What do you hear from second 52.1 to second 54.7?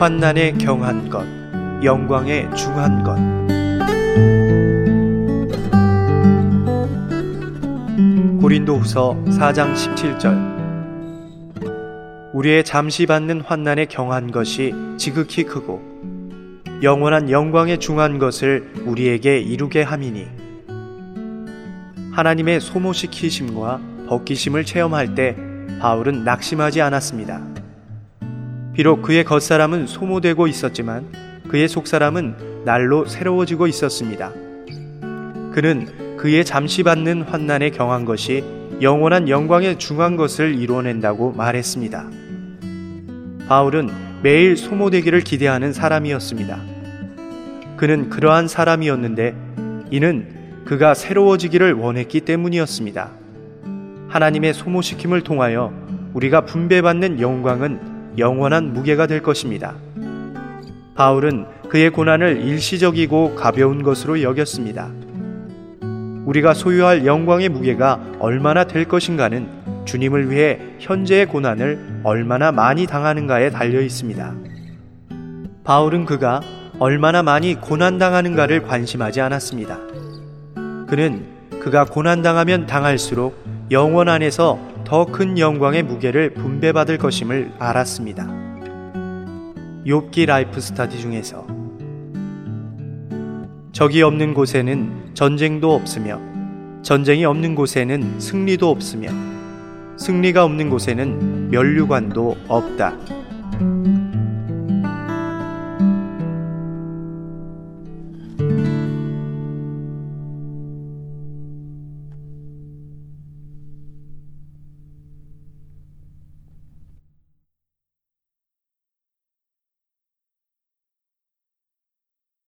때문이었습니다. 하나님의